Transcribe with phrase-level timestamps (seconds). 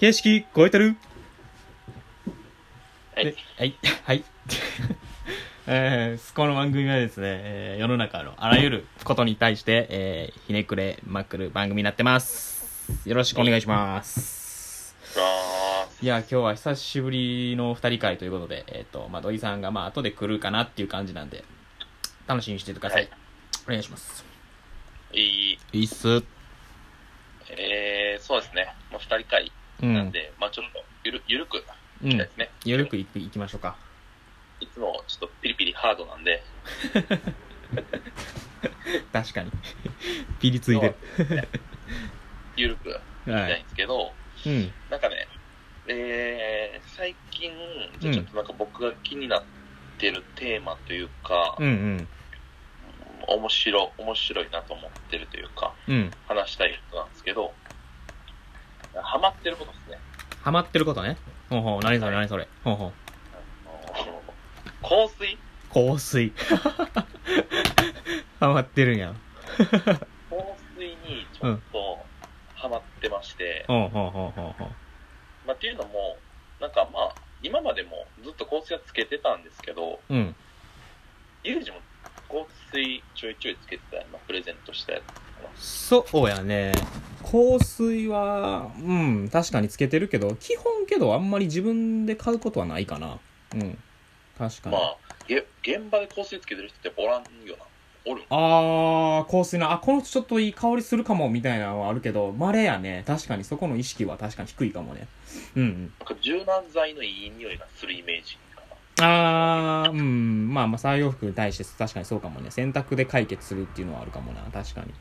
[0.00, 0.96] 形式超えてる？
[3.14, 3.74] はいではい。
[4.04, 4.24] はい。
[5.68, 13.06] えー、この番組はですね、えー世の中のあらゆることに対して、えーひねくれまくる番組になってます。
[13.06, 14.96] よろしくお願いします。
[15.18, 21.44] あいや、今日は久しぶりの二人会ということで、えっ、と、まあ、土井さんが、まあ、後で来るかなっていう感じなんで、
[22.26, 23.02] 楽しみにしててください。
[23.02, 23.10] はい
[23.66, 24.24] お願いします。
[25.12, 26.24] ーいい、いいっす。
[27.50, 28.74] えー、そうですね。
[28.90, 29.59] まあ、二人会うん。
[29.86, 31.62] なんで、まあちょっとゆる、ゆるくい
[32.02, 32.32] うんきたいで。
[32.32, 32.50] すね。
[32.64, 33.76] ゆるくいいきましょうか。
[34.60, 36.42] いつもちょっとピリピリハードなんで、
[39.12, 39.50] 確かに。
[40.38, 40.94] ピリついてる。
[42.56, 43.60] ゆるくいきたはいい。
[43.60, 44.12] んですけど、
[44.46, 44.72] うん。
[44.90, 45.26] なんかね、
[45.86, 47.52] えー、最近、
[48.00, 49.42] じゃあちょっとなんか僕が気になっ
[49.98, 52.08] てるテーマというか、うんうん。
[53.28, 56.10] 面白、面白いなと思ってるというか、うん。
[56.26, 57.54] 話したいことなんですけど、
[58.94, 59.98] ハマってることですね。
[60.42, 61.16] ハマってることね。
[61.48, 62.48] ほうほう、何それ何それ。
[62.64, 62.92] ほうほう。
[64.82, 65.38] 香水？
[65.72, 66.32] 香水。
[68.40, 69.14] ハマってるんや。
[69.56, 69.66] 香
[70.76, 72.04] 水にちょっと
[72.54, 74.68] ハマってまして、ほうほうほうほうほう。
[75.46, 76.16] まあ、っていうのも、
[76.60, 80.34] なんかまあ、今までもずっと香水はつけてたんですけど、うん。
[81.42, 81.78] ユージも
[82.28, 85.00] 香水ちょいちょいつけてたよな、プレゼントしたや
[85.56, 85.56] つ。
[85.56, 86.72] そうやね。
[87.30, 88.92] 香水は、う
[89.24, 93.20] ん、確かにつけてるけど、基本けどあんまり自分で買うことはないかな。
[93.54, 93.78] うん。
[94.36, 94.76] 確かに。
[94.76, 97.64] まあ、げ現場で香水つけてる人っておらんよな。
[98.06, 98.24] おるん？
[98.30, 103.04] あー、香水な、あ、この人ちょっといい香りするかも、みたいなのはあるけど、稀やね。
[103.06, 105.08] 確かにそこの意識は確かに低いかもね。
[105.54, 105.90] うんうん。
[106.00, 108.38] なんか柔軟剤のいい匂いがするイメージ。
[109.02, 112.50] あー、うん、まあまあ、作業服に対して確かにそうかもね。
[112.50, 114.42] 洗濯で解決するっていうのはあるかもな。
[114.52, 114.92] 確かに。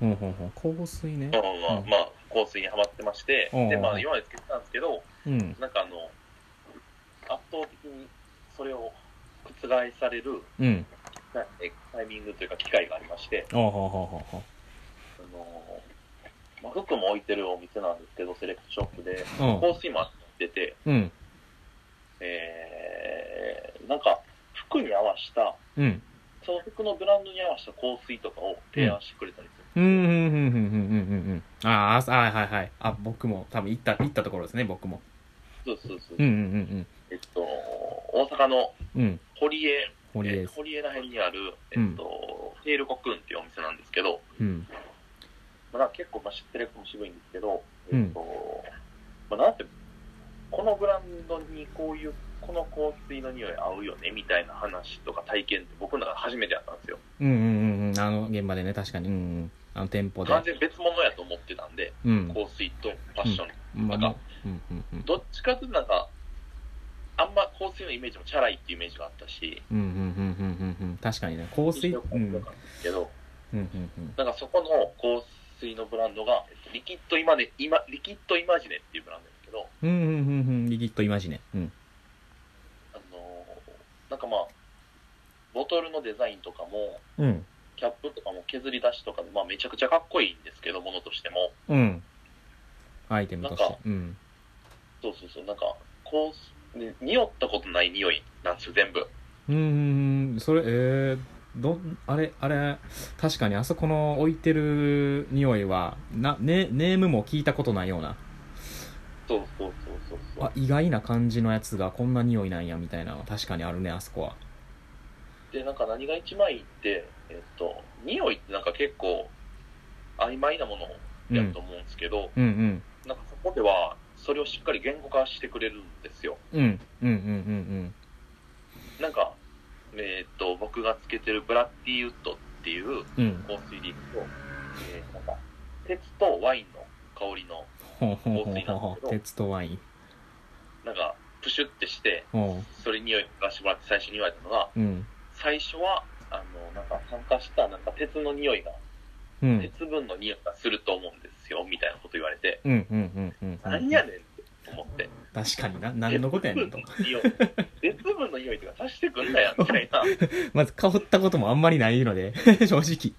[0.00, 0.50] ほんほんほん。
[0.50, 1.38] 香水ねま。
[1.38, 1.42] あ
[1.86, 5.38] まあ、香水にハマってまして、うんで、まあ、今までつけてたんですけど、うん。
[5.60, 6.10] なんかあの、
[7.34, 8.08] 圧倒的に
[8.56, 8.92] それを
[9.44, 9.68] 覆
[9.98, 10.86] されるうん。
[11.32, 14.42] タイミングというか機会がありまして、おうほうほうほうほ
[15.18, 15.82] あの
[16.62, 19.24] まあ、服も置いてるお店なんですけど、セレクトショップで。
[19.38, 21.12] 香水もあってて、うん。
[22.20, 22.71] えー、
[23.92, 24.18] なんか、
[24.54, 26.02] 服に合わした、うん。
[26.44, 29.82] その服のブランドに合わせた香水とかを提案してくれたりする。
[29.82, 32.72] うん、うん、うん、うん、うん、うん、あーあ、はいはいはい。
[32.80, 35.00] あ、僕も、多分行った、行ったところですね、僕も。
[35.64, 36.16] そうそうそう。
[36.18, 36.22] う。
[36.22, 38.72] ん、うん、えっと、大阪の。
[39.38, 44.66] 堀江、堀江堀江ら辺にある、えっと、テールコクンっていうお店なんですけど、うん。
[45.72, 48.08] まあ、結構まあ知ってるかも渋いんですけど、えうん。
[48.08, 48.64] っと、
[49.30, 49.64] まあ、なんて、
[50.52, 56.98] このブランドにこういう、この香水の匂い合うよね、みたいな話とか体験って僕の中で初めてやったんですよ。
[57.20, 57.98] うん、うん、うんうん。
[57.98, 59.08] あの、現場でね、確かに。
[59.08, 59.50] うん、うん。
[59.74, 60.30] あの、店舗で。
[60.30, 62.28] 完全に別物やと思ってたんで、うん。
[62.28, 63.88] 香水とファッション。
[63.88, 65.04] まあ、なんかうん、うん、うん。
[65.04, 66.08] どっちかというとなんか、
[67.16, 70.96] あんま香水のイメージもチャラいっていうイメージがあったし、うん、うん、うん、うん、うんうん。
[70.98, 71.88] 確かにね、香水？
[71.94, 72.42] うん、うん、うん、なん
[73.54, 74.14] うん。
[74.16, 75.24] なんかそこの香
[75.60, 80.12] 水のブランドが、えっとリキッドイマネ、イマリキッドイマジネっていうブランドけど、うん、うん、うん、う
[80.64, 80.70] ん。
[80.70, 81.40] リキッドイマジネ。
[81.54, 81.72] うん。
[82.94, 84.46] あのーなんかまあ、
[85.54, 87.44] ボトルのデザインとかも、うん。
[87.76, 91.52] キャップとかも削り出しとかで、まあめちゃくちゃかっこいいんですけど、ものとしても。
[91.68, 92.02] うん。
[93.08, 93.78] アイテムとしてなんか。
[93.84, 94.16] うん。
[95.02, 95.74] そうそうそう、なんか、
[96.04, 96.32] こ
[96.74, 99.06] う、ね、匂ったことない匂いなんですよ、全部。
[99.48, 101.18] うーん、それ、えー、
[101.56, 102.78] ど、あれ、あれ、
[103.18, 108.16] 確かにあそこの置いてる匂いは、な、ね、ネームも聞いたことないような、
[109.32, 110.44] そうそうそうそうそう。
[110.44, 114.36] あ、意外な感じのやつがこんな匂いなんや、みたいなのは確かにあるね、あそこは。
[115.52, 119.30] で、なんか何が一番いいって、えっと、匂いってなんか結構、
[120.18, 120.86] 曖昧なもの
[121.30, 121.60] うんやと。
[121.60, 122.82] 思うんですけど、うんうん。
[123.06, 126.36] なんかそこでは、それをしっかり言語化してくれるんですよ。
[126.52, 126.80] うん。
[127.02, 127.94] うんうんうん
[129.00, 129.34] なんか、
[129.94, 133.04] えっと、僕がつけてるブラッディウッドっていううん。
[133.16, 133.42] うん。
[133.42, 134.28] 香水でいくと、
[134.78, 135.38] えーなんか、
[135.84, 137.66] 鉄とワインの香りの、
[138.02, 139.10] ほうほうほうほうほう。
[139.10, 139.78] 鉄とワイン。
[140.84, 144.80] なんか、プシュってして、ほそれ匂いがしてもらって最初に言われたのが、う。
[144.80, 145.06] うん。
[145.34, 148.72] 最初は、あの、なんか酸化した、なんか鉄の匂いが、
[149.42, 149.60] うん。
[149.60, 153.60] 鉄分の匂いがすると思うんですよ、みたいなこと言われて、うんうんうんうん。
[153.62, 155.08] 何やねんって思って。
[155.32, 155.92] 確かにな。
[155.92, 156.78] 何のことやねんと。
[156.78, 157.22] 鉄分の匂い
[157.80, 160.02] 鉄分の匂いとかさしてくんなや、みたいな。
[160.52, 162.34] まず香ったこともあんまりないので、
[162.66, 163.14] 正直。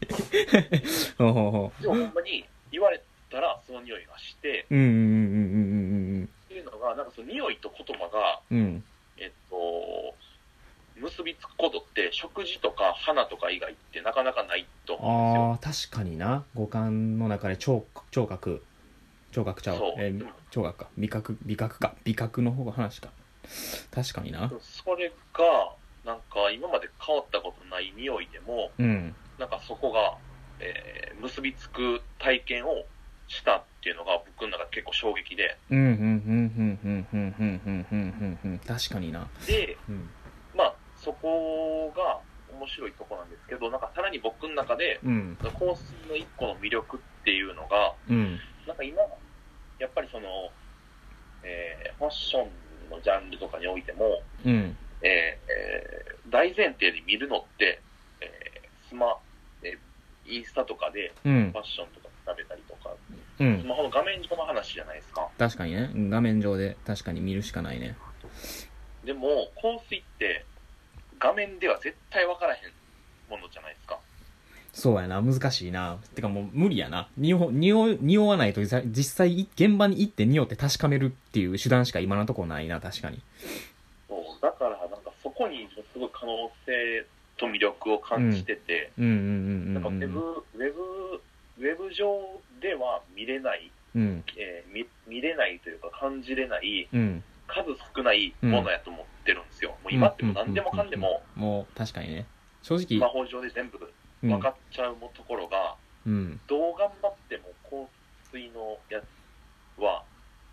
[1.17, 3.02] ほうほうほでもほんまに言われ
[3.93, 4.75] 匂いがして、う。
[4.75, 8.83] うんうんうんうんっていうのが、なんかその匂いと言葉が、うん。
[9.17, 10.15] えっと、
[10.95, 15.71] 結びつくことって食事とか花とか以外ってなかなかないと思うんですよ。
[15.71, 16.45] ああ、確かにな。
[16.53, 18.63] 五感の中で聴聴覚。
[19.31, 23.09] 聴覚ちゃうそうえー聴覚か味覚味覚か味覚の方が話か
[23.89, 25.73] 確かになそれが、
[26.05, 30.17] なんか今まで変わったことない匂いでも、うんなんかそこが、
[30.59, 32.83] えー結びつく体験を
[33.27, 38.59] したっていうのが僕の中で結構衝撃で、うんうんうんうんうんうんうんうんうんうんうん。
[38.59, 39.27] 確かにな。
[39.47, 40.09] で、うん。
[40.55, 42.19] まあそこが
[42.55, 45.37] 面白いとこなんですけど、なんかさらに僕の中で、うん。
[45.41, 48.39] 香水の一個の魅力っていうのが、うん。
[48.67, 49.01] なんか今、
[49.79, 50.51] やっぱりその、
[51.43, 54.77] えーファッションのジャンルとかにおいても、うん。
[55.01, 57.79] えーえー大前提で見るのって、
[58.21, 59.17] えースマ、
[59.63, 59.77] えー
[60.25, 61.51] インスタとかでうん。
[61.51, 62.91] ファッションとか調べたりとか、
[63.39, 65.27] うんスマホの画面上の話じゃないですか。
[65.37, 67.95] 確かにね画面上で確かに見るしかないね
[69.03, 70.45] でも、香水って
[71.19, 72.61] 画面では絶対分からへん
[73.29, 73.99] ものじゃないですか。
[74.73, 83.21] そうやな難しいなてかもう無理やな匂匂匂わないと実際現場に行って匂って確かめるっていう手段しか今のところないな確かに
[84.09, 87.05] そうだから、なんかそこにすごい可能性
[87.37, 91.21] と魅力を感じてて、うんうんうんなんかウェブ、ウェブ、
[91.59, 94.23] ウェブ上では見れない、うん。
[94.37, 97.23] えー見見れないというか感じれないうん。
[97.47, 99.71] 数少ないものやと思ってるんですよ。
[99.83, 101.21] もう今ってもう何でもかんでも。
[101.35, 102.25] もう確かにね。
[102.61, 103.77] 正ス直マホ上で全部
[104.23, 105.75] うん分かっちゃうところが、
[106.07, 106.39] うん。
[106.47, 107.89] どう頑張っても香
[108.31, 109.01] 水のや
[109.77, 110.03] つは、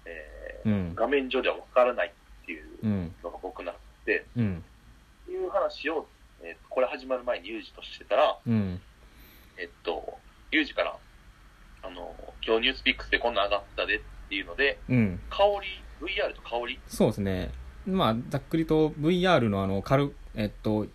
[0.04, 0.94] えーうん。
[0.94, 3.14] 画面上では分からないっていううん。
[3.22, 4.64] のが僕なって、うん。
[5.28, 6.08] いう話を、
[6.42, 8.80] えーこれ始まる前にユージとしてたら、うん。
[9.56, 10.18] えっと、
[10.50, 10.96] ユージから、
[11.82, 12.14] あの、
[12.46, 15.20] 今日ニュースピックスでこんなん上がったでっていうので、うん。
[15.30, 15.44] 香
[16.00, 17.50] り、VR と香り、そうですね。
[17.86, 20.86] まあざっくりと VR のあの軽えっと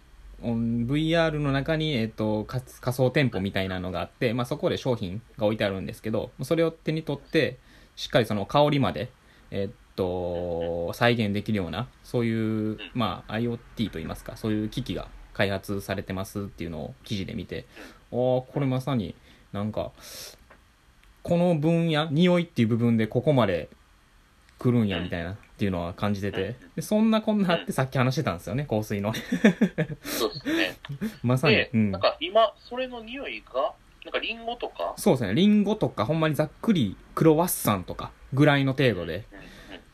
[0.43, 7.57] うん VR の中に、えっと、か仮想店舗みたいなのがあって、まあ、そこで商品が置いてあるんですけどそれを手に取って
[7.95, 9.09] しっかりその香りまで、
[9.49, 17.65] えっと、再現できるようなそういう、まあ、IoT といいますかそういう機器が開発されてますっていうのを記事で見て
[18.11, 19.15] おーこれまさに
[19.53, 19.93] なんか
[21.25, 23.67] この分野匂いっていう部分でここまで
[24.59, 26.55] 来るんやみたいなっていうのは感じてて。
[26.75, 29.11] でそんなこんなあってさっき話してたんですよね香水の。
[30.05, 30.77] そうですね。
[31.23, 31.55] まさに。
[31.55, 31.91] で、、うん。
[31.91, 33.73] なん、か今、それの匂いが、
[34.03, 35.33] なんかリンゴとか、そうですね。
[35.33, 39.25] リンゴとかほんまにざっくりクロワッサンとかぐらいの程度で。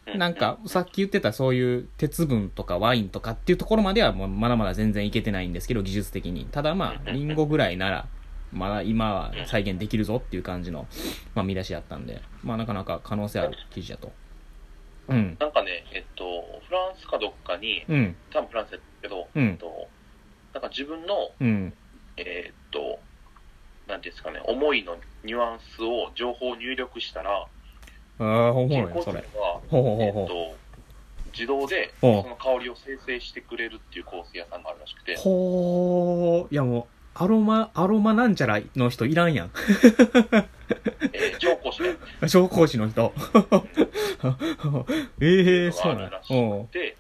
[0.08, 6.48] ううなんかさっき言ってたそういう鉄分とかワインとかっていうところまではもうまだまだ全然いけてないんですけど技術的に。
[6.52, 8.08] ただまあリンゴぐらいなら
[8.52, 10.88] まだ今は再現できるぞっていう感じの、
[11.36, 14.12] まあ、見出しやったんでまあなかなか可能性ある記事だと。
[15.08, 15.38] うん。
[15.40, 16.24] なんかね、えっと、
[16.68, 18.16] フランスかどっかに、うん。
[18.32, 19.44] 多分フランスやけど、うん。
[19.44, 19.88] えっと、
[20.54, 21.74] なんか自分の、うん。
[22.18, 23.00] えーっと、
[23.88, 27.48] なんていうんですかね、思いのニュアンスを情報を入力したら、
[28.20, 29.22] ああほん人工知能まやそれ。
[29.22, 30.24] が、ほうほうほうほう。
[30.24, 30.56] えっと、
[31.34, 39.52] 自動でその香りを生成してくれるっていう香水屋さんがあるらしくて、ほーいやもうアロマアロマなんちゃらの人いらんやん。
[41.14, 43.14] えー、調香師ね、紹興酒の人。
[45.20, 46.06] ええそうなんや。
[46.06, 46.98] があるらしおうくて、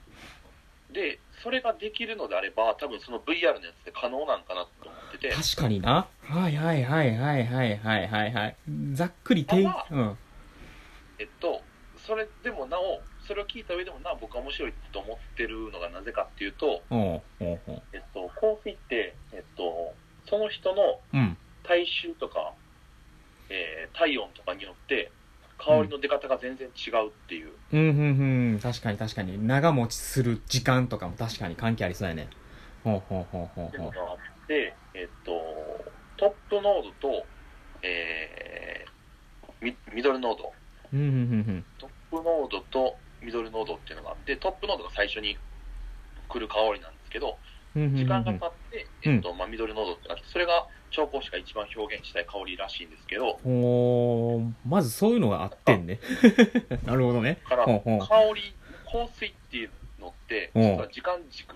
[0.91, 6.07] で、それができるのであれば、多分その VR のやつで可能なんかなと思ってて、確かにな。
[6.21, 8.31] はいはいはいはいはいはいはい。
[8.31, 8.55] はい
[8.93, 10.17] ざっくり定ただうん。
[11.19, 11.61] えっと、
[12.05, 19.93] それでもなお、それを聞いた上でもなお僕は面白いと思ってるのがなぜかっていうと、おうおうおうえっと、香水って、えっと、
[20.27, 21.37] その人のうん。
[21.63, 22.53] 体臭とか、
[23.49, 25.11] えー体温とかによって、
[25.57, 28.59] 香りの出方が全然違うっていう、うんうんうん。
[28.59, 29.45] 確かに確かに。
[29.47, 32.27] 長持ちする時間とかも確かに関係ありそうやね。
[32.83, 35.31] ほうほうほうほうほっていうのがあって、えっと、
[36.17, 37.25] トップノードと、
[37.83, 38.91] えー
[39.63, 40.51] ミミドルノード、
[40.91, 41.13] ううんうんう
[41.51, 41.65] ん。
[41.77, 45.37] トップノードとミドルノードっていうのがあって、トップノードが最初に
[46.27, 47.37] 来る香りなんですけど、
[47.75, 55.99] 時間が経って、えっとまあ、ミドルノードってなって、それが調香師が一番表現したい香りらしいんですけど、おーまずそういうのがあってんね。
[56.85, 57.39] なるほどね。
[57.49, 58.07] だからほうほう。
[58.07, 58.53] 香り、
[58.85, 60.59] 香水っていうのって、う。
[60.59, 61.55] ん実は時間軸が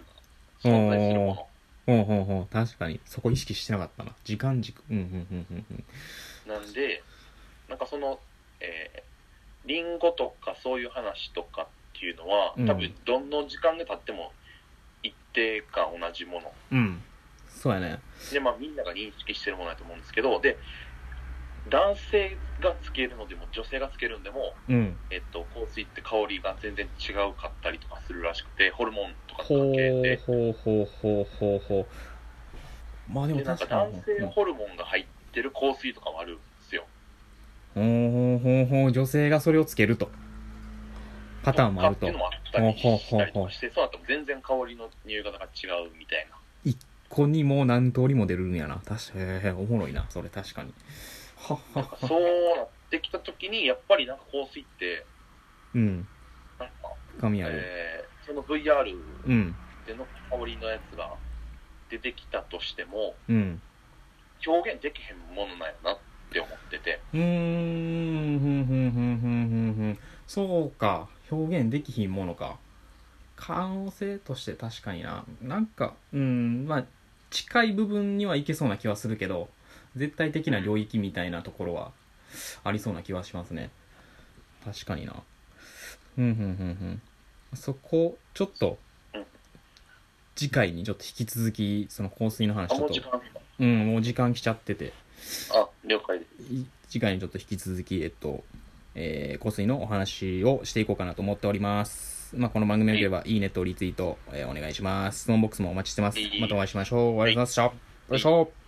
[0.63, 1.47] 存在するもの。
[1.85, 2.47] ほうほうほう。
[2.47, 2.99] 確かに。
[3.05, 4.15] そこ意識してなかったな。
[4.23, 4.83] 時間軸。
[4.89, 5.05] うんうんう
[5.35, 5.65] んうん
[6.47, 6.51] うん。
[6.51, 7.03] なんで、
[7.67, 8.19] なんかその、
[8.61, 11.67] えー、リンゴとかそういう話とかっ
[11.99, 12.67] ていうのは、うん。
[12.67, 14.31] 多分どの時間が経っても
[15.07, 16.51] 一定か同じもの。
[16.71, 17.01] うん
[17.47, 17.99] そうやね
[18.31, 20.57] で、まあみんなが認識してるものだと思うんですけど、で、
[21.69, 30.21] 男性がつけるのでも女性がつけるのでも、うんえっと、香水って香りが全然違うかったりとかするらしくて、ホルモンとかのほ関係でう。
[30.25, 31.85] ほうほうほうほうほう
[33.11, 36.85] まあでもで、なんか確かに男性ホルモンが入ってる香水とかもあるんですよ。
[37.73, 40.11] ほうほうほうほう、女性がそれをつけると。
[41.45, 42.13] パターンもあるとっていう。
[42.13, 46.35] のもあったりしたりとかして、そうなっても全然香りの匂い方が違うみたいな。
[46.63, 46.77] 一
[47.09, 48.75] 個にもう何通りも出るんやな。
[48.77, 50.73] 確かへえ、おもろいな、それ確かに。
[51.37, 52.07] はっはっは。
[52.07, 52.21] そう
[52.57, 55.05] なってきたときに、やっぱりなんか香水って、
[55.73, 56.07] うん。
[56.59, 56.73] なんか、
[57.17, 57.53] 深みある。
[57.55, 58.91] えーその VR
[59.27, 59.55] うん。
[59.85, 61.07] での香りのやつが
[61.89, 63.61] 出てきたとしても、うん。
[64.47, 65.99] 表現できへんものなんやなっ
[66.31, 69.99] て思ってて、うーん、ふんふんふんふんふんふん。
[70.25, 71.07] そうか。
[71.31, 72.57] 表現できひんものか。
[73.35, 75.25] 可能性として確かにな。
[75.41, 76.85] なんか、うん、まあ、
[77.29, 79.49] 近い部分にはいけそうな気はするけど、
[79.95, 81.91] 絶対的な領域みたいなところは
[82.63, 83.69] ありそうな気はしますね。
[84.63, 85.13] 確かにな。
[86.15, 87.01] ふんふんふんふん。
[87.55, 88.77] そこ、ちょっと
[89.13, 89.25] うん、
[90.35, 93.21] 次回にちょっと引き続き、その香水の話あ、ちょっと、も
[93.59, 94.93] うん、もう時間来ちゃってて、
[95.53, 96.53] あ、了解です。
[96.53, 98.43] い次回にちょっと引き続き、えっと、
[98.95, 102.35] えー、香水のお話をしていこうかなと思っております。
[102.35, 105.21] まあ、この番組が良ければ、いいねとリツイート、えーお願いします。
[105.21, 106.17] 質問ボックスもお待ちしてます。
[106.41, 107.21] またお会いしましょう。
[107.21, 107.75] ありがとうございまし
[108.09, 108.13] た。
[108.13, 108.64] よいしょ。